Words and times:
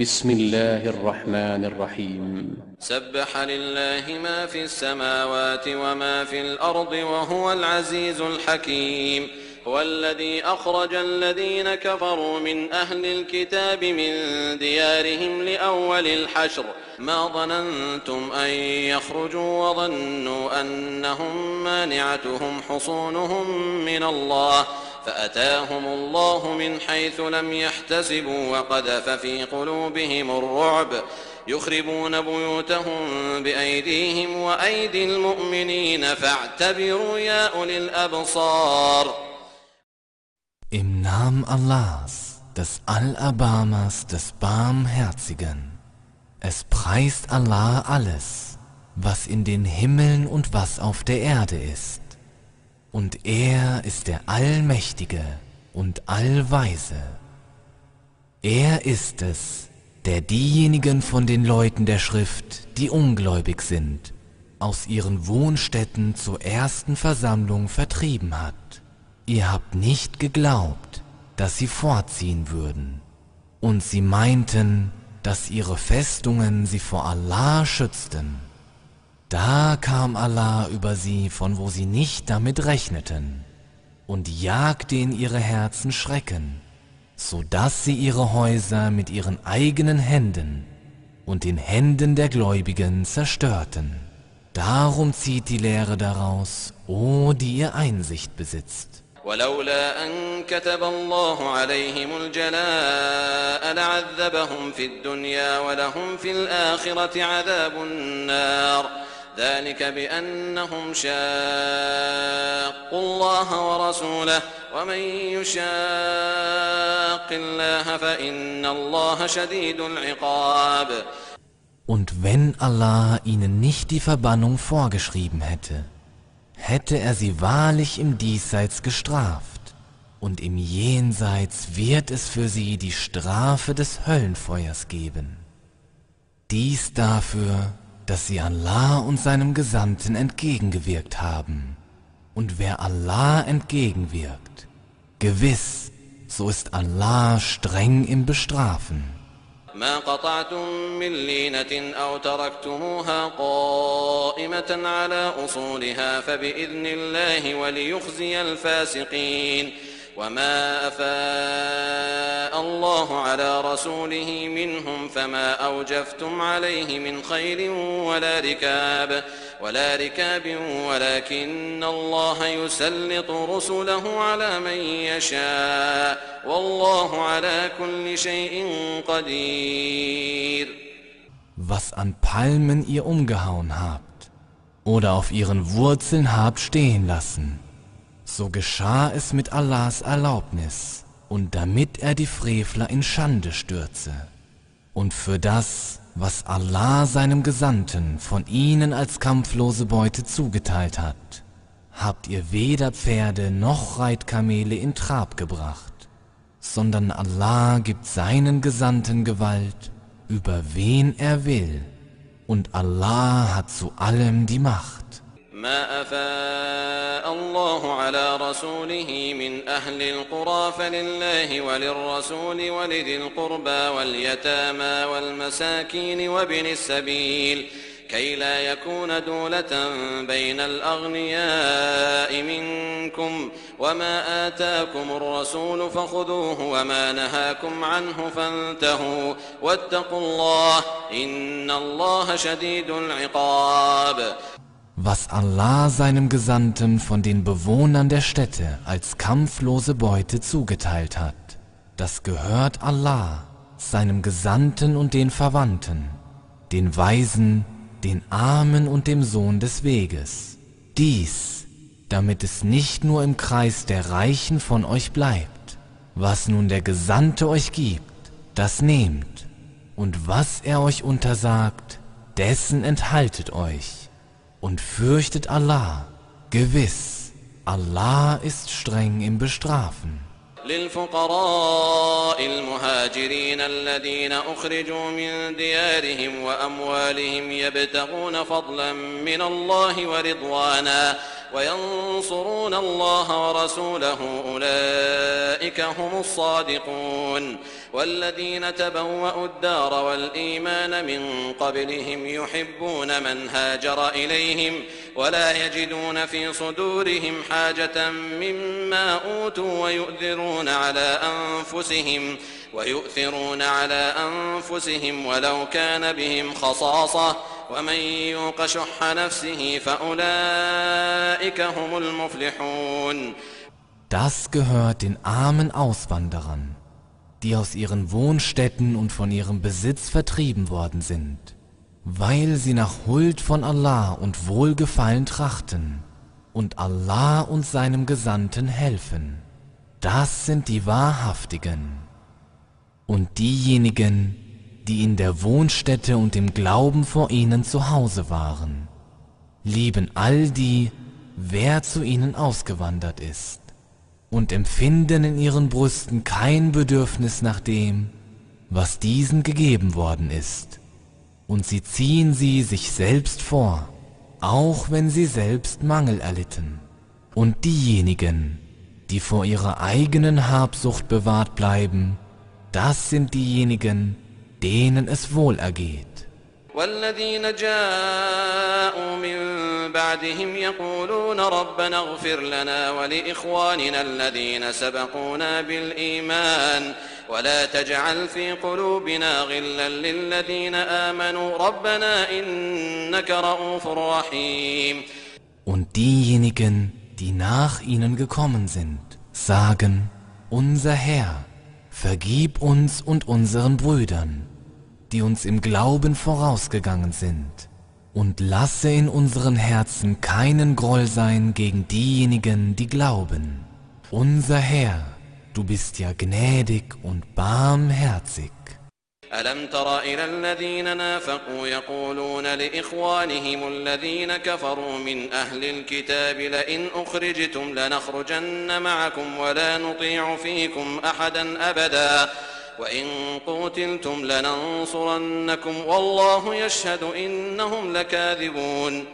بسم 0.00 0.30
الله 0.30 0.88
الرحمن 0.88 1.64
الرحيم. 1.64 2.56
سبح 2.78 3.36
لله 3.36 4.18
ما 4.22 4.46
في 4.46 4.64
السماوات 4.64 5.68
وما 5.68 6.24
في 6.24 6.40
الأرض 6.40 6.92
وهو 6.92 7.52
العزيز 7.52 8.20
الحكيم. 8.20 9.28
هو 9.68 9.80
الذي 9.80 10.44
أخرج 10.44 10.94
الذين 10.94 11.74
كفروا 11.74 12.40
من 12.40 12.72
أهل 12.72 13.06
الكتاب 13.06 13.84
من 13.84 14.12
ديارهم 14.58 15.42
لأول 15.42 16.06
الحشر. 16.06 16.64
ما 16.98 17.28
ظننتم 17.28 18.32
أن 18.32 18.50
يخرجوا 18.96 19.68
وظنوا 19.68 20.60
أنهم 20.60 21.64
مانعتهم 21.64 22.62
حصونهم 22.68 23.50
من 23.84 24.02
الله. 24.02 24.66
فأتاهم 25.06 25.86
الله 25.86 26.54
من 26.54 26.80
حيث 26.80 27.20
لم 27.20 27.52
يحتسبوا 27.52 28.58
وقذف 28.58 29.08
في 29.10 29.44
قلوبهم 29.44 30.30
الرعب 30.30 31.02
يخربون 31.48 32.20
بيوتهم 32.20 33.02
بأيديهم 33.42 34.36
وأيدي 34.36 35.04
المؤمنين 35.04 36.14
فاعتبروا 36.14 37.18
يا 37.18 37.46
أولي 37.46 37.78
الأبصار 37.78 39.32
Im 40.70 41.02
Namen 41.02 41.44
Allahs, 41.44 42.40
des 42.56 42.80
Allerbarmers, 42.86 44.06
des 44.06 44.32
Barmherzigen. 44.40 45.78
Es 46.40 46.64
preist 46.64 47.30
Allah 47.30 47.84
alles, 47.86 48.58
was 48.96 49.26
in 49.26 49.44
den 49.44 49.66
Himmeln 49.66 50.26
und 50.26 50.54
was 50.54 50.80
auf 50.80 51.04
der 51.04 51.20
Erde 51.20 51.56
ist. 51.56 52.01
Und 52.92 53.24
er 53.24 53.84
ist 53.84 54.06
der 54.06 54.20
Allmächtige 54.26 55.24
und 55.72 56.08
Allweise. 56.08 57.02
Er 58.42 58.84
ist 58.84 59.22
es, 59.22 59.68
der 60.04 60.20
diejenigen 60.20 61.00
von 61.00 61.26
den 61.26 61.44
Leuten 61.44 61.86
der 61.86 61.98
Schrift, 61.98 62.76
die 62.76 62.90
ungläubig 62.90 63.62
sind, 63.62 64.12
aus 64.58 64.86
ihren 64.86 65.26
Wohnstätten 65.26 66.16
zur 66.16 66.42
ersten 66.42 66.96
Versammlung 66.96 67.68
vertrieben 67.68 68.38
hat. 68.38 68.82
Ihr 69.24 69.50
habt 69.50 69.74
nicht 69.74 70.20
geglaubt, 70.20 71.02
dass 71.36 71.56
sie 71.56 71.68
fortziehen 71.68 72.50
würden, 72.50 73.00
und 73.60 73.82
sie 73.82 74.02
meinten, 74.02 74.92
dass 75.22 75.50
ihre 75.50 75.78
Festungen 75.78 76.66
sie 76.66 76.80
vor 76.80 77.06
Allah 77.06 77.64
schützten. 77.64 78.51
Da 79.31 79.77
kam 79.79 80.15
Allah 80.15 80.67
über 80.69 80.95
sie, 80.95 81.29
von 81.29 81.57
wo 81.57 81.69
sie 81.69 81.85
nicht 81.85 82.29
damit 82.29 82.65
rechneten, 82.65 83.43
und 84.05 84.29
jagte 84.29 84.95
in 84.95 85.11
ihre 85.11 85.39
Herzen 85.39 85.91
Schrecken, 85.91 86.61
so 87.17 87.43
dass 87.43 87.83
sie 87.83 87.93
ihre 87.93 88.31
Häuser 88.31 88.89
mit 88.89 89.09
ihren 89.09 89.45
eigenen 89.45 89.99
Händen 89.99 90.65
und 91.25 91.43
den 91.43 91.57
Händen 91.57 92.15
der 92.15 92.29
Gläubigen 92.29 93.03
zerstörten. 93.03 93.99
Darum 94.53 95.13
zieht 95.13 95.49
die 95.49 95.57
Lehre 95.57 95.97
daraus, 95.97 96.73
o 96.87 97.33
die 97.33 97.57
ihr 97.57 97.75
Einsicht 97.75 98.35
besitzt. 98.37 99.03
ولولا 99.27 100.05
أن 100.05 100.43
كتب 100.43 100.83
الله 100.83 101.49
عليهم 101.49 102.17
الجلاء 102.21 103.73
لعذبهم 103.73 104.71
في 104.71 104.85
الدنيا 104.85 105.59
ولهم 105.59 106.17
في 106.17 106.31
الآخرة 106.31 107.23
عذاب 107.23 107.73
النار 107.83 108.89
ذلك 109.38 109.82
بأنهم 109.82 110.94
شاقوا 110.94 111.12
الله 112.92 113.68
ورسوله 113.68 114.42
ومن 114.76 114.98
يشاق 115.36 115.62
الله 117.30 117.96
فإن 117.96 118.66
الله 118.66 119.26
شديد 119.26 119.80
العقاب 119.80 120.88
Und 121.86 122.22
wenn 122.22 122.54
Allah 122.60 123.18
ihnen 123.24 123.58
nicht 123.60 123.90
die 123.90 124.00
Verbannung 124.00 124.56
vorgeschrieben 124.56 125.40
hätte, 125.40 125.84
hätte 126.54 126.98
er 126.98 127.14
sie 127.14 127.40
wahrlich 127.40 127.98
im 127.98 128.18
Diesseits 128.18 128.82
gestraft, 128.82 129.74
und 130.20 130.40
im 130.40 130.56
Jenseits 130.56 131.74
wird 131.74 132.12
es 132.12 132.28
für 132.28 132.48
sie 132.48 132.78
die 132.78 132.92
Strafe 132.92 133.74
des 133.74 134.06
Höllenfeuers 134.06 134.86
geben. 134.86 135.36
Dies 136.52 136.92
dafür, 136.92 137.72
dass 138.05 138.27
sie 138.27 138.39
Allah 138.39 138.99
und 138.99 139.19
seinem 139.19 139.53
Gesandten 139.53 140.15
entgegengewirkt 140.15 141.21
haben. 141.21 141.77
Und 142.33 142.59
wer 142.59 142.79
Allah 142.79 143.41
entgegenwirkt, 143.41 144.67
gewiss, 145.19 145.91
so 146.27 146.49
ist 146.49 146.73
Allah 146.73 147.39
streng 147.39 148.05
im 148.05 148.25
Bestrafen. 148.25 149.03
ما 149.77 149.99
قطعتم 149.99 150.67
من 150.99 151.13
لينة 151.13 151.93
أو 151.95 152.17
تركتموها 152.17 153.27
قائمة 153.27 154.87
على 154.87 155.33
أصولها 155.45 156.21
فبإذن 156.21 156.85
الله 156.85 157.55
وليخزي 157.55 158.41
الفاسقين 158.41 159.73
وما 160.16 160.88
أفاء 160.88 162.60
الله 162.60 163.20
على 163.20 163.60
رسوله 163.60 164.48
منهم 164.48 165.08
فما 165.08 165.52
أوجفتم 165.52 166.40
عليه 166.40 166.98
من 166.98 167.22
خيل 167.22 167.70
ولا 168.08 168.40
ركاب 168.40 169.24
ولا 169.60 169.96
ركاب 169.96 170.56
ولكن 170.88 171.84
الله 171.84 172.46
يسلط 172.46 173.30
رسله 173.30 174.20
على 174.20 174.60
من 174.60 174.78
يشاء 175.10 176.42
والله 176.46 177.22
على 177.22 177.70
كل 177.78 178.18
شيء 178.18 178.66
قدير. 179.08 180.68
Was 181.56 181.92
an 181.92 182.16
Palmen 182.20 182.84
ihr 182.86 183.06
umgehauen 183.06 183.80
habt 183.80 184.30
oder 184.84 185.12
auf 185.12 185.30
ihren 185.30 185.72
Wurzeln 185.74 186.36
habt 186.36 186.60
stehen 186.60 187.06
lassen, 187.06 187.60
so 188.36 188.48
geschah 188.48 189.10
es 189.10 189.32
mit 189.32 189.52
Allahs 189.52 190.00
Erlaubnis 190.00 191.04
und 191.28 191.54
damit 191.54 191.98
er 191.98 192.14
die 192.14 192.26
Frevler 192.26 192.88
in 192.88 193.02
Schande 193.02 193.52
stürze. 193.52 194.12
Und 194.94 195.12
für 195.12 195.38
das, 195.38 196.00
was 196.14 196.46
Allah 196.46 197.06
seinem 197.06 197.42
Gesandten 197.42 198.18
von 198.18 198.46
ihnen 198.46 198.92
als 198.92 199.20
kampflose 199.20 199.86
Beute 199.86 200.24
zugeteilt 200.24 200.98
hat, 200.98 201.44
habt 201.92 202.26
ihr 202.28 202.52
weder 202.52 202.92
Pferde 202.92 203.50
noch 203.50 203.98
Reitkamele 203.98 204.76
in 204.76 204.94
Trab 204.94 205.36
gebracht, 205.36 206.08
sondern 206.58 207.10
Allah 207.10 207.80
gibt 207.80 208.06
seinen 208.06 208.60
Gesandten 208.62 209.24
Gewalt, 209.24 209.90
über 210.28 210.62
wen 210.72 211.18
er 211.18 211.44
will, 211.44 211.84
und 212.46 212.74
Allah 212.74 213.54
hat 213.54 213.70
zu 213.70 213.92
allem 213.96 214.46
die 214.46 214.58
Macht. 214.58 215.21
ما 215.62 216.00
أفاء 216.00 217.32
الله 217.32 217.94
على 217.94 218.36
رسوله 218.36 219.34
من 219.38 219.68
أهل 219.68 220.02
القرى 220.02 220.72
فلله 220.78 221.60
وللرسول 221.60 222.70
ولذي 222.70 223.16
القربى 223.16 223.88
واليتامى 223.96 225.04
والمساكين 225.12 226.28
وابن 226.28 226.66
السبيل 226.66 227.66
كي 228.08 228.36
لا 228.36 228.60
يكون 228.60 229.24
دولة 229.24 229.90
بين 230.20 230.60
الأغنياء 230.60 232.42
منكم 232.42 233.50
وما 233.78 234.46
آتاكم 234.46 235.16
الرسول 235.16 235.90
فخذوه 235.90 236.62
وما 236.62 237.12
نهاكم 237.12 237.84
عنه 237.84 238.30
فانتهوا 238.36 239.34
واتقوا 239.62 240.18
الله 240.18 240.78
إن 241.12 241.70
الله 241.70 242.36
شديد 242.36 242.90
العقاب 242.90 244.36
was 245.04 245.28
Allah 245.30 245.90
seinem 245.90 246.28
Gesandten 246.28 247.00
von 247.00 247.22
den 247.22 247.42
Bewohnern 247.42 248.08
der 248.08 248.20
Städte 248.20 248.78
als 248.84 249.18
kampflose 249.18 249.96
Beute 249.96 250.38
zugeteilt 250.38 251.18
hat. 251.18 251.58
Das 251.96 252.22
gehört 252.22 252.84
Allah, 252.84 253.42
seinem 253.76 254.22
Gesandten 254.22 254.96
und 254.96 255.12
den 255.12 255.30
Verwandten, 255.30 256.08
den 256.70 256.96
Weisen, 256.96 257.64
den 258.04 258.22
Armen 258.30 258.86
und 258.86 259.08
dem 259.08 259.24
Sohn 259.24 259.58
des 259.58 259.82
Weges. 259.82 260.56
Dies, 260.96 261.66
damit 262.08 262.44
es 262.44 262.62
nicht 262.62 263.02
nur 263.02 263.24
im 263.24 263.36
Kreis 263.36 263.86
der 263.86 264.10
Reichen 264.10 264.60
von 264.60 264.84
euch 264.84 265.10
bleibt. 265.10 265.78
Was 266.14 266.46
nun 266.46 266.68
der 266.68 266.82
Gesandte 266.82 267.48
euch 267.48 267.72
gibt, 267.72 268.30
das 268.54 268.82
nehmt, 268.82 269.48
und 269.96 270.28
was 270.28 270.60
er 270.62 270.80
euch 270.80 271.02
untersagt, 271.02 271.98
dessen 272.36 272.84
enthaltet 272.84 273.52
euch 273.52 274.01
und 274.61 274.81
fürchtet 274.81 275.49
Allah. 275.49 276.07
Gewiss, 276.49 277.31
Allah 277.65 278.39
ist 278.43 278.69
streng 278.69 279.21
im 279.21 279.37
Bestrafen. 279.37 280.27
للفقراء 280.67 282.45
المهاجرين 282.45 283.61
الذين 283.61 284.31
أخرجوا 284.31 285.09
من 285.09 285.55
ديارهم 285.55 286.43
وأموالهم 286.43 287.51
يبتغون 287.51 288.43
فضلا 288.43 288.93
من 289.29 289.41
الله 289.41 290.07
ورضوانا 290.07 291.19
وينصرون 291.54 292.74
الله 292.74 293.48
ورسوله 293.48 294.42
أولئك 294.48 295.80
هم 295.80 296.20
الصادقون 296.20 297.56
والذين 297.92 298.74
تبوأوا 298.74 299.46
الدار 299.46 300.04
والإيمان 300.04 301.06
من 301.06 301.52
قبلهم 301.60 302.26
يحبون 302.26 303.22
من 303.22 303.48
هاجر 303.48 304.08
إليهم 304.08 304.82
ولا 305.16 305.66
يجدون 305.66 306.26
في 306.26 306.52
صدورهم 306.52 307.42
حاجة 307.50 308.10
مما 308.10 309.14
أوتوا 309.14 309.84
ويؤثرون 309.84 310.68
على 310.68 311.20
أنفسهم 311.22 312.38
ويؤثرون 312.72 313.62
على 313.62 314.14
أنفسهم 314.18 315.26
ولو 315.26 315.66
كان 315.72 316.12
بهم 316.12 316.54
خصاصة 316.54 317.36
ومن 317.69 317.99
يوق 318.31 318.65
شح 318.65 319.03
نفسه 319.03 319.79
فأولئك 319.79 321.61
هم 321.61 321.97
المفلحون 321.97 323.33
Das 324.09 324.51
gehört 324.51 325.01
den 325.01 325.17
armen 325.25 325.69
Auswanderern, 325.71 326.77
die 327.43 327.57
aus 327.57 327.75
ihren 327.75 328.11
Wohnstätten 328.11 328.95
und 328.95 329.11
von 329.11 329.31
ihrem 329.31 329.61
Besitz 329.61 330.09
vertrieben 330.09 330.69
worden 330.69 331.01
sind, 331.01 331.39
weil 332.05 332.55
sie 332.55 332.73
nach 332.73 332.93
Huld 333.05 333.41
von 333.41 333.65
Allah 333.65 334.11
und 334.11 334.47
Wohlgefallen 334.47 335.25
trachten 335.25 336.03
und 336.53 336.79
Allah 336.79 337.41
und 337.41 337.65
seinem 337.65 338.05
Gesandten 338.05 338.67
helfen. 338.67 339.41
Das 339.99 340.45
sind 340.45 340.69
die 340.69 340.85
Wahrhaftigen. 340.85 341.99
Und 343.07 343.37
diejenigen, 343.37 344.40
die 344.88 345.04
in 345.04 345.16
der 345.16 345.42
Wohnstätte 345.42 346.16
und 346.16 346.34
im 346.36 346.54
Glauben 346.54 347.04
vor 347.04 347.30
ihnen 347.30 347.64
zu 347.64 347.90
Hause 347.90 348.30
waren, 348.30 348.88
lieben 349.64 350.10
all 350.14 350.50
die, 350.50 350.90
wer 351.36 351.82
zu 351.82 352.02
ihnen 352.02 352.34
ausgewandert 352.34 353.20
ist, 353.20 353.60
und 354.30 354.50
empfinden 354.52 355.24
in 355.24 355.38
ihren 355.38 355.68
Brüsten 355.68 356.24
kein 356.24 356.72
Bedürfnis 356.72 357.42
nach 357.42 357.60
dem, 357.60 358.10
was 358.70 358.98
diesen 358.98 359.42
gegeben 359.42 359.94
worden 359.94 360.30
ist, 360.30 360.80
und 361.46 361.66
sie 361.66 361.82
ziehen 361.82 362.34
sie 362.34 362.62
sich 362.62 362.90
selbst 362.90 363.42
vor, 363.42 363.88
auch 364.40 364.90
wenn 364.90 365.10
sie 365.10 365.26
selbst 365.26 365.82
Mangel 365.82 366.20
erlitten. 366.20 366.80
Und 367.34 367.64
diejenigen, 367.64 368.58
die 369.10 369.20
vor 369.20 369.44
ihrer 369.44 369.80
eigenen 369.80 370.48
Habsucht 370.48 371.08
bewahrt 371.08 371.54
bleiben, 371.54 372.18
das 372.72 373.10
sind 373.10 373.34
diejenigen, 373.34 374.16
denen 374.61 375.07
es 375.07 375.33
wohl 375.35 375.59
ergeht. 375.59 376.17
والذين 376.77 377.55
جاءوا 377.55 379.15
من 379.15 379.37
بعدهم 379.91 380.55
يقولون 380.55 381.39
ربنا 381.39 381.97
اغفر 381.97 382.41
لنا 382.41 382.91
ولإخواننا 382.91 384.01
الذين 384.01 384.71
سبقونا 384.71 385.61
بالإيمان 385.61 386.93
ولا 387.29 387.65
تجعل 387.65 388.27
في 388.27 388.51
قلوبنا 388.51 389.41
غلا 389.41 389.89
للذين 389.89 390.75
آمنوا 390.75 391.57
ربنا 391.57 392.31
إنك 392.31 393.31
رؤوف 393.31 393.87
رحيم 393.87 395.03
Und 395.65 395.95
diejenigen, 395.95 396.93
die 397.19 397.31
nach 397.31 397.81
ihnen 397.81 398.15
gekommen 398.15 398.67
sind, 398.67 398.99
sagen, 399.33 400.09
unser 400.49 400.93
Herr, 400.93 401.43
vergib 401.89 402.61
uns 402.61 403.01
und 403.01 403.27
unseren 403.27 403.75
Brüdern, 403.75 404.47
die 405.11 405.21
uns 405.21 405.45
im 405.45 405.61
Glauben 405.61 406.15
vorausgegangen 406.15 407.11
sind, 407.11 407.69
und 408.13 408.39
lasse 408.39 408.89
in 408.89 409.09
unseren 409.09 409.55
Herzen 409.55 410.21
keinen 410.21 410.75
Groll 410.75 411.07
sein 411.07 411.53
gegen 411.53 411.87
diejenigen, 411.87 412.75
die 412.75 412.87
glauben. 412.87 413.63
Unser 414.11 414.57
Herr, 414.57 415.05
du 415.53 415.63
bist 415.63 415.99
ja 415.99 416.13
gnädig 416.13 416.95
und 417.03 417.35
barmherzig. 417.35 418.51
ألم 419.33 419.67
تر 419.67 419.99
إلى 419.99 420.25
الذين 420.25 420.97
نافقوا 420.97 421.67
يقولون 421.67 422.43
لإخوانهم 422.43 423.67
الذين 423.67 424.37
كفروا 424.37 424.97
من 424.97 425.33
أهل 425.33 425.65
الكتاب 425.65 426.39
لئن 426.39 426.87
أخرجتم 426.95 427.79
لنخرجن 427.79 428.81
معكم 428.81 429.37
ولا 429.37 429.77
نطيع 429.77 430.35
فيكم 430.35 431.01
أحدا 431.05 431.69
أبدا 431.69 432.29
وإن 432.79 433.05
قوتلتم 433.47 434.25
لننصرنكم 434.25 435.85
والله 435.85 436.55
يشهد 436.55 437.03
إنهم 437.03 437.93
لكاذبون 437.93 439.05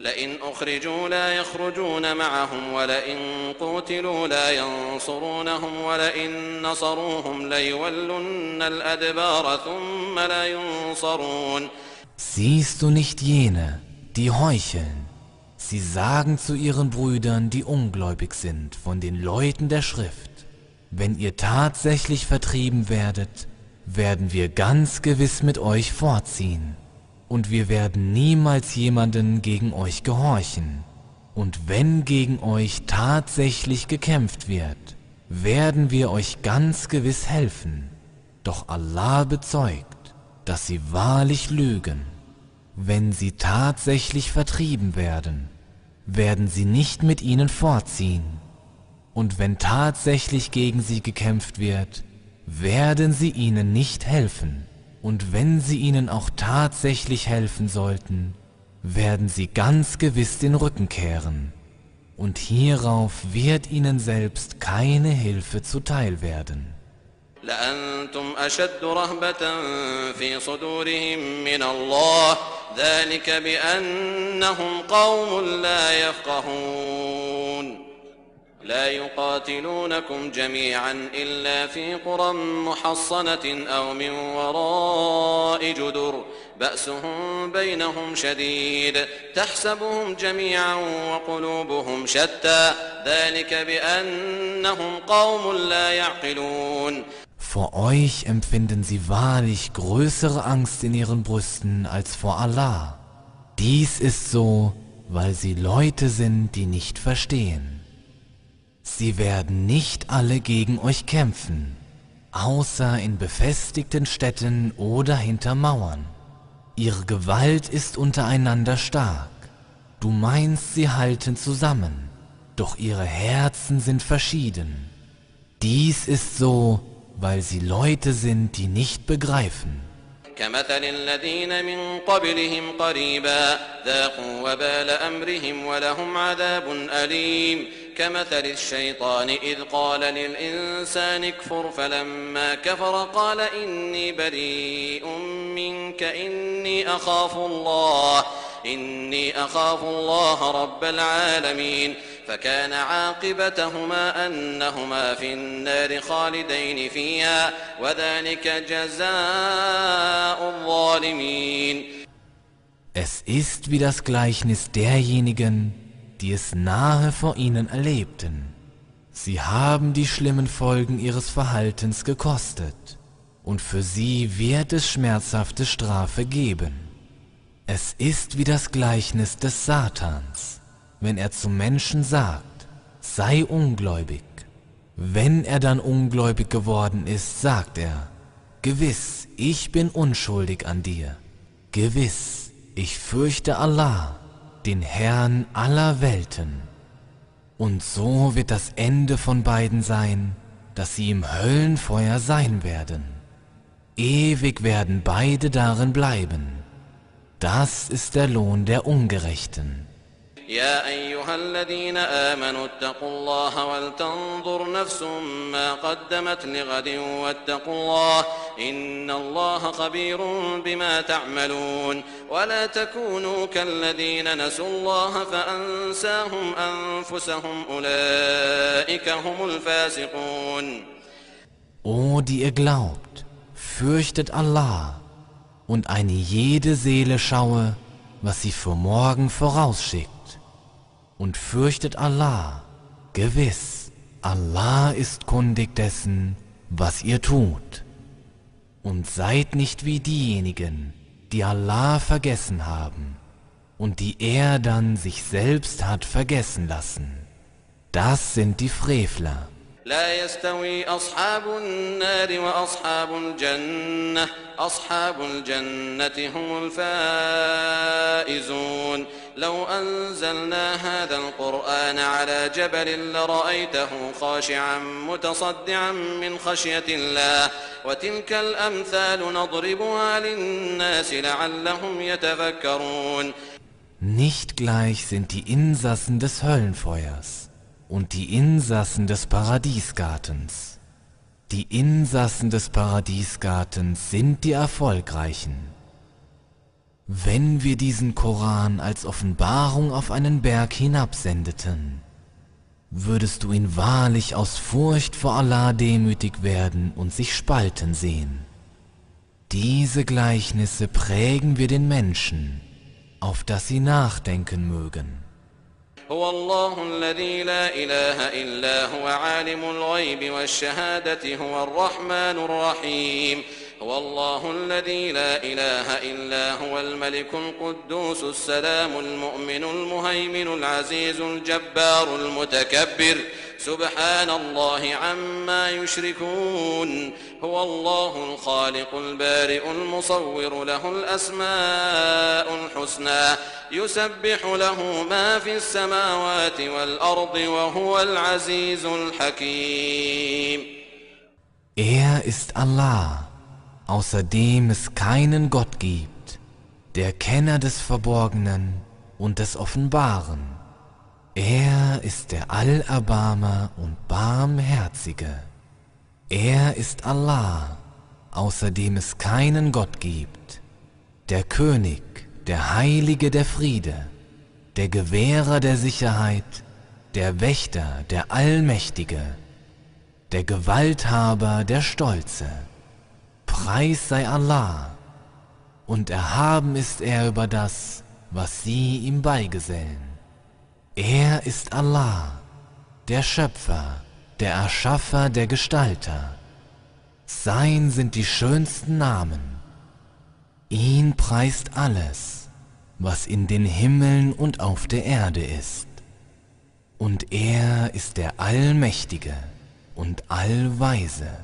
لئن 0.00 0.36
أخرجوا 0.42 1.08
لا 1.08 1.34
يخرجون 1.34 2.16
معهم 2.16 2.72
ولئن 2.72 3.18
قوتلوا 3.60 4.28
لا 4.28 4.50
ينصرونهم 4.50 5.80
ولئن 5.80 6.62
نصروهم 6.62 7.48
ليولن 7.48 8.62
الأدبار 8.62 9.60
ثم 9.64 10.18
لا 10.18 10.46
ينصرون 10.46 11.68
Siehst 12.16 12.82
du 12.82 12.90
nicht 12.90 13.22
jene, 13.22 13.80
die 14.16 14.30
heucheln? 14.30 15.06
Sie 15.56 15.80
sagen 15.80 16.36
zu 16.36 16.54
ihren 16.54 16.90
Brüdern, 16.90 17.48
die 17.48 17.64
ungläubig 17.64 18.34
sind, 18.34 18.74
von 18.74 19.00
den 19.00 19.22
Leuten 19.22 19.68
der 19.68 19.82
Schrift, 19.82 20.33
wenn 20.97 21.17
ihr 21.17 21.35
tatsächlich 21.35 22.25
vertrieben 22.25 22.87
werdet, 22.87 23.47
werden 23.85 24.31
wir 24.31 24.47
ganz 24.49 25.01
gewiss 25.01 25.43
mit 25.43 25.57
euch 25.57 25.91
vorziehen 25.91 26.77
und 27.27 27.49
wir 27.49 27.67
werden 27.67 28.13
niemals 28.13 28.75
jemanden 28.75 29.41
gegen 29.41 29.73
euch 29.73 30.03
gehorchen. 30.03 30.83
Und 31.33 31.67
wenn 31.67 32.05
gegen 32.05 32.39
euch 32.39 32.83
tatsächlich 32.87 33.89
gekämpft 33.89 34.47
wird, 34.47 34.95
werden 35.27 35.91
wir 35.91 36.11
euch 36.11 36.41
ganz 36.43 36.87
gewiss 36.87 37.27
helfen. 37.27 37.89
Doch 38.43 38.69
Allah 38.69 39.25
bezeugt, 39.25 40.15
dass 40.45 40.65
sie 40.65 40.79
wahrlich 40.91 41.49
lügen. 41.49 42.05
Wenn 42.77 43.11
sie 43.11 43.33
tatsächlich 43.33 44.31
vertrieben 44.31 44.95
werden, 44.95 45.49
werden 46.05 46.47
sie 46.47 46.65
nicht 46.65 47.03
mit 47.03 47.21
ihnen 47.21 47.49
vorziehen 47.49 48.44
Und 49.14 49.38
wenn 49.38 49.58
tatsächlich 49.58 50.50
gegen 50.50 50.82
sie 50.82 51.02
gekämpft 51.02 51.58
wird, 51.58 52.04
werden 52.46 53.12
sie 53.12 53.30
ihnen 53.30 53.72
nicht 53.72 54.06
helfen. 54.06 54.66
Und 55.02 55.32
wenn 55.32 55.60
sie 55.60 55.78
ihnen 55.78 56.08
auch 56.08 56.30
tatsächlich 56.36 57.26
helfen 57.26 57.68
sollten, 57.68 58.34
werden 58.82 59.28
sie 59.28 59.46
ganz 59.46 59.98
gewiss 59.98 60.38
den 60.38 60.54
Rücken 60.54 60.88
kehren. 60.88 61.52
Und 62.16 62.38
hierauf 62.38 63.12
wird 63.32 63.70
ihnen 63.70 63.98
selbst 63.98 64.60
keine 64.60 65.10
Hilfe 65.10 65.62
zuteil 65.62 66.20
werden. 66.22 66.74
لأنتم 67.42 68.34
أشد 68.38 68.84
رهبة 68.84 69.32
في 70.12 70.40
صدورهم 70.40 71.44
من 71.44 71.62
الله 71.62 72.36
ذلك 72.76 73.30
بأنهم 73.30 74.82
قوم 74.88 75.44
لا 75.44 76.08
يفقهون 76.08 77.43
لا 78.64 78.86
يقاتلونكم 78.86 80.30
جميعا 80.30 81.08
إلا 81.14 81.66
في 81.66 81.94
قرى 81.94 82.32
محصنة 82.66 83.66
أو 83.68 83.94
من 83.94 84.10
وراء 84.10 85.72
جدر 85.72 86.24
بأسهم 86.60 87.52
بينهم 87.52 88.14
شديد 88.14 89.06
تحسبهم 89.34 90.14
جميعا 90.14 90.74
وقلوبهم 91.10 92.06
شتى 92.06 92.72
ذلك 93.06 93.54
بأنهم 93.54 94.98
قوم 95.06 95.56
لا 95.56 95.92
يعقلون 95.92 97.04
Vor 97.38 97.74
euch 97.74 98.26
empfinden 98.26 98.84
sie 98.84 99.08
wahrlich 99.08 99.72
größere 99.72 100.44
Angst 100.44 100.84
in 100.84 100.94
ihren 100.94 101.22
Brüsten 101.24 101.86
als 101.86 102.14
vor 102.14 102.38
Allah. 102.38 102.98
Dies 103.58 103.98
ist 103.98 104.30
so, 104.30 104.74
weil 105.08 105.34
sie 105.34 105.54
Leute 105.54 106.10
sind, 106.10 106.54
die 106.54 106.66
nicht 106.66 106.98
verstehen. 106.98 107.73
Sie 108.84 109.18
werden 109.18 109.66
nicht 109.66 110.10
alle 110.10 110.40
gegen 110.40 110.78
euch 110.78 111.06
kämpfen, 111.06 111.76
außer 112.32 112.98
in 112.98 113.18
befestigten 113.18 114.06
Städten 114.06 114.72
oder 114.76 115.16
hinter 115.16 115.54
Mauern. 115.54 116.04
Ihre 116.76 117.04
Gewalt 117.04 117.68
ist 117.68 117.96
untereinander 117.96 118.76
stark. 118.76 119.28
Du 120.00 120.10
meinst, 120.10 120.74
sie 120.74 120.88
halten 120.88 121.36
zusammen, 121.36 122.08
doch 122.56 122.78
ihre 122.78 123.04
Herzen 123.04 123.80
sind 123.80 124.02
verschieden. 124.02 124.88
Dies 125.62 126.08
ist 126.08 126.38
so, 126.38 126.80
weil 127.16 127.42
sie 127.42 127.60
Leute 127.60 128.12
sind, 128.14 128.56
die 128.56 128.66
nicht 128.66 129.06
begreifen. 129.06 129.80
كمثل 130.40 130.84
الذين 130.84 131.64
من 131.64 131.98
قبلهم 131.98 132.72
قريبا 132.78 133.58
ذاقوا 133.86 134.52
وبال 134.52 134.90
أمرهم 134.90 135.66
ولهم 135.66 136.16
عذاب 136.16 136.88
أليم 136.92 137.66
كمثل 137.97 138.45
الشيطان 138.45 139.29
إذ 139.29 139.61
قال 139.71 139.99
للإنسان 140.01 141.23
اكفر 141.23 141.71
فلما 141.71 142.55
كفر 142.55 143.03
قال 143.13 143.39
إني 143.39 144.11
بريء 144.11 145.07
منك 145.55 146.03
إني 146.03 146.87
أخاف 146.87 147.35
الله 147.35 148.25
إني 148.65 149.43
أخاف 149.43 149.83
الله 149.83 150.51
رب 150.51 150.83
العالمين. 150.83 151.95
فكان 152.27 152.73
عاقبتهما 152.73 154.25
أنهما 154.27 155.13
في 155.13 155.33
النار 155.33 156.01
خالدين 156.01 156.89
فيها 156.89 157.53
وذلك 157.81 158.47
جزاء 158.69 160.39
الظالمين. 160.49 162.05
Es 162.95 163.21
ist 163.25 163.69
wie 163.69 163.77
das 163.77 164.03
Gleichnis 164.03 164.71
derjenigen, 164.71 165.84
die 166.21 166.31
es 166.31 166.55
nahe 166.55 167.11
vor 167.11 167.37
ihnen 167.37 167.69
erlebten. 167.69 168.53
Sie 169.11 169.41
haben 169.41 169.93
die 169.93 170.07
schlimmen 170.07 170.47
Folgen 170.47 170.99
ihres 170.99 171.29
Verhaltens 171.29 172.03
gekostet, 172.03 172.97
und 173.43 173.61
für 173.61 173.83
sie 173.83 174.37
wird 174.37 174.73
es 174.73 174.89
schmerzhafte 174.89 175.65
Strafe 175.65 176.25
geben. 176.25 176.73
Es 177.67 177.95
ist 177.97 178.37
wie 178.37 178.43
das 178.43 178.71
Gleichnis 178.71 179.37
des 179.37 179.65
Satans, 179.65 180.59
wenn 180.99 181.17
er 181.17 181.31
zum 181.31 181.57
Menschen 181.57 182.03
sagt, 182.03 182.67
sei 183.01 183.45
ungläubig. 183.45 184.23
Wenn 184.97 185.43
er 185.43 185.59
dann 185.59 185.79
ungläubig 185.79 186.49
geworden 186.49 187.05
ist, 187.07 187.41
sagt 187.41 187.77
er, 187.77 188.09
Gewiss, 188.61 189.27
ich 189.37 189.71
bin 189.71 189.89
unschuldig 189.89 190.65
an 190.65 190.83
dir. 190.83 191.17
Gewiss, 191.71 192.51
ich 192.75 192.97
fürchte 192.97 193.57
Allah, 193.57 194.19
den 194.65 194.81
Herrn 194.81 195.45
aller 195.53 196.01
Welten. 196.01 196.61
Und 197.57 197.83
so 197.83 198.35
wird 198.35 198.51
das 198.51 198.71
Ende 198.75 199.17
von 199.17 199.43
beiden 199.43 199.81
sein, 199.81 200.35
dass 200.73 200.95
sie 200.95 201.09
im 201.11 201.31
Höllenfeuer 201.31 202.19
sein 202.19 202.63
werden. 202.63 203.03
Ewig 203.95 204.63
werden 204.63 205.01
beide 205.03 205.49
darin 205.49 205.93
bleiben. 205.93 206.47
Das 207.39 207.89
ist 207.89 208.15
der 208.15 208.27
Lohn 208.27 208.65
der 208.65 208.85
Ungerechten. 208.85 209.87
يا 210.49 210.87
أيها 210.87 211.35
الذين 211.35 211.97
آمنوا 211.97 212.65
اتقوا 212.65 213.09
الله 213.09 213.65
ولتنظر 213.65 214.71
نفس 214.71 215.01
ما 215.51 215.73
قدمت 215.73 216.45
لغد 216.45 216.87
واتقوا 216.97 217.73
الله 217.73 218.25
إن 218.59 219.11
الله 219.11 219.59
خبير 219.71 220.17
بما 220.65 221.01
تعملون 221.01 222.03
ولا 222.29 222.65
تكونوا 222.65 223.45
كالذين 223.45 224.47
نسوا 224.47 224.67
الله 224.67 225.23
فأنساهم 225.23 226.55
أنفسهم 226.55 227.65
أولئك 227.69 229.09
هم 229.09 229.49
الفاسقون 229.49 230.83
O 231.87 232.21
die 232.21 232.41
ihr 232.41 232.51
glaubt, 232.51 233.25
fürchtet 233.53 234.31
Allah 234.31 234.99
und 235.67 235.87
eine 235.87 236.13
jede 236.13 236.73
Seele 236.75 237.19
schaue, 237.19 237.75
was 238.23 238.41
sie 238.41 238.51
für 238.51 238.73
morgen 238.73 239.29
vorausschickt. 239.29 240.14
Und 241.17 241.37
fürchtet 241.37 241.95
Allah. 241.95 242.63
Gewiss, 243.13 243.91
Allah 244.21 244.91
ist 244.91 245.25
kundig 245.25 245.75
dessen, 245.75 246.35
was 246.69 247.03
ihr 247.03 247.21
tut. 247.21 247.83
Und 248.83 249.07
seid 249.07 249.55
nicht 249.55 249.85
wie 249.85 249.99
diejenigen, 249.99 250.93
die 251.31 251.43
Allah 251.43 251.99
vergessen 251.99 252.65
haben 252.65 253.15
und 253.77 253.99
die 253.99 254.15
er 254.19 254.59
dann 254.59 254.95
sich 254.95 255.23
selbst 255.23 255.85
hat 255.85 256.05
vergessen 256.05 256.67
lassen. 256.67 257.11
Das 257.91 258.33
sind 258.33 258.59
die 258.59 258.69
Frevler. 258.69 259.47
لا 259.85 260.23
يستوي 260.25 260.85
أصحاب 260.85 261.57
النار 261.57 262.39
وأصحاب 262.39 263.09
الجنة. 263.17 264.27
أصحاب 264.59 265.21
الجنة 265.21 266.31
هم 266.35 266.71
الفائزون. 268.25 269.05
لو 269.37 269.65
أنزلنا 269.65 270.75
هذا 270.75 271.17
القرآن 271.17 271.99
على 271.99 272.51
جبل 272.55 273.13
لرأيته 273.13 274.11
خاشعا 274.21 274.79
متصدعا 274.79 275.91
من 275.91 276.37
خشية 276.37 276.83
الله. 276.89 277.51
وتلك 277.85 278.33
الأمثال 278.33 279.33
نضربها 279.33 280.19
للناس 280.19 281.13
لعلهم 281.13 282.01
يتفكرون. 282.01 283.33
Nicht 284.01 284.57
gleich 284.57 285.05
sind 285.05 285.31
die 285.31 285.51
Insassen 285.53 286.19
des 286.19 286.43
Höllenfeuers. 286.43 287.49
Und 287.87 288.13
die 288.13 288.35
Insassen 288.35 289.07
des 289.07 289.27
Paradiesgartens. 289.27 290.79
Die 291.51 291.63
Insassen 291.63 292.49
des 292.49 292.69
Paradiesgartens 292.69 294.09
sind 294.09 294.43
die 294.43 294.53
Erfolgreichen. 294.53 295.55
Wenn 297.07 297.61
wir 297.61 297.77
diesen 297.77 298.15
Koran 298.15 298.79
als 298.79 299.05
Offenbarung 299.05 299.91
auf 299.91 300.09
einen 300.09 300.41
Berg 300.41 300.73
hinabsendeten, 300.73 302.01
würdest 302.89 303.43
du 303.43 303.51
ihn 303.51 303.75
wahrlich 303.75 304.35
aus 304.35 304.57
Furcht 304.57 305.15
vor 305.15 305.33
Allah 305.33 305.73
demütig 305.73 306.41
werden 306.41 306.91
und 306.95 307.13
sich 307.13 307.35
spalten 307.35 307.93
sehen. 307.93 308.39
Diese 309.51 310.03
Gleichnisse 310.03 310.87
prägen 310.87 311.57
wir 311.57 311.67
den 311.67 311.87
Menschen, 311.87 312.61
auf 313.19 313.43
dass 313.43 313.67
sie 313.67 313.79
nachdenken 313.79 314.67
mögen. 314.67 315.24
هو 316.11 316.29
الله 316.29 316.83
الذي 316.83 317.43
لا 317.43 317.75
إله 317.75 318.41
إلا 318.41 318.85
هو 318.85 319.07
عالم 319.07 319.63
الغيب 319.63 320.33
والشهادة 320.33 321.35
هو 321.35 321.63
الرحمن 321.63 322.37
الرحيم. 322.45 323.43
هو 323.81 323.97
الله 323.97 324.51
الذي 324.51 325.11
لا 325.11 325.43
إله 325.43 325.97
إلا 326.11 326.53
هو 326.53 326.79
الملك 326.79 327.33
القدوس 327.33 328.23
السلام 328.23 328.99
المؤمن 328.99 329.63
المهيمن 329.63 330.53
العزيز 330.53 331.21
الجبار 331.21 332.15
المتكبر. 332.15 333.17
سبحان 333.57 334.29
الله 334.29 334.95
عما 334.95 335.71
يشركون. 335.71 337.13
هو 337.43 337.63
الله 337.63 338.33
الخالق 338.33 338.95
البارئ 338.95 339.71
المصور 339.71 340.63
له 340.63 340.91
الأسماء 340.91 342.55
الحسنى. 342.55 343.37
يسبح 343.71 344.45
له 344.45 345.03
ما 345.09 345.39
في 345.39 345.55
السماوات 345.55 346.61
والأرض 346.61 347.35
وهو 347.35 348.01
العزيز 348.01 348.85
الحكيم. 348.85 350.75
Er 351.77 352.23
ist 352.23 352.55
Allah, 352.55 353.24
außer 353.87 354.23
dem 354.23 354.69
es 354.69 354.95
keinen 354.95 355.49
Gott 355.49 355.79
gibt, 355.79 356.39
der 356.95 357.11
Kenner 357.11 357.59
des 357.59 357.79
Verborgenen 357.79 358.81
und 359.17 359.39
des 359.39 359.57
Offenbaren. 359.57 360.41
Er 361.35 362.01
ist 362.03 362.31
der 362.31 362.49
Allerbarmer 362.49 363.71
und 363.77 364.07
Barmherzige. 364.07 365.39
Er 366.29 366.75
ist 366.77 367.05
Allah, 367.05 367.77
außer 368.31 368.71
dem 368.71 368.97
es 368.97 369.17
keinen 369.17 369.71
Gott 369.71 369.99
gibt, 369.99 370.61
der 371.29 371.43
König, 371.43 372.01
der 372.47 372.75
Heilige 372.75 373.31
der 373.31 373.45
Friede, 373.45 374.07
der 374.75 374.89
Gewährer 374.89 375.59
der 375.59 375.77
Sicherheit, 375.77 376.63
der 377.15 377.39
Wächter, 377.39 378.03
der 378.09 378.31
Allmächtige, 378.31 379.21
der 380.31 380.43
Gewalthaber, 380.43 381.63
der 381.63 381.81
Stolze. 381.81 382.49
Preis 383.55 384.09
sei 384.09 384.27
Allah, 384.27 384.91
und 385.87 386.09
erhaben 386.09 386.75
ist 386.75 386.99
er 386.99 387.25
über 387.27 387.47
das, 387.47 388.03
was 388.29 388.63
sie 388.63 388.97
ihm 388.97 389.21
beigesellen. 389.21 390.03
Er 390.95 391.45
ist 391.47 391.71
Allah, 391.71 392.41
der 393.07 393.23
Schöpfer, 393.23 394.01
der 394.41 394.51
Erschaffer, 394.51 395.29
der 395.29 395.47
Gestalter. 395.47 396.35
Sein 397.25 397.91
sind 397.91 398.15
die 398.15 398.25
schönsten 398.25 398.97
Namen. 398.97 399.61
Ihn 400.67 401.15
preist 401.15 401.77
alles, 401.77 402.49
was 402.99 403.25
in 403.25 403.47
den 403.47 403.65
Himmeln 403.65 404.33
und 404.33 404.59
auf 404.59 404.85
der 404.85 405.05
Erde 405.05 405.43
ist. 405.43 405.87
Und 406.97 407.31
er 407.31 407.93
ist 407.93 408.17
der 408.17 408.37
Allmächtige 408.37 409.33
und 409.95 410.29
Allweise. 410.29 411.31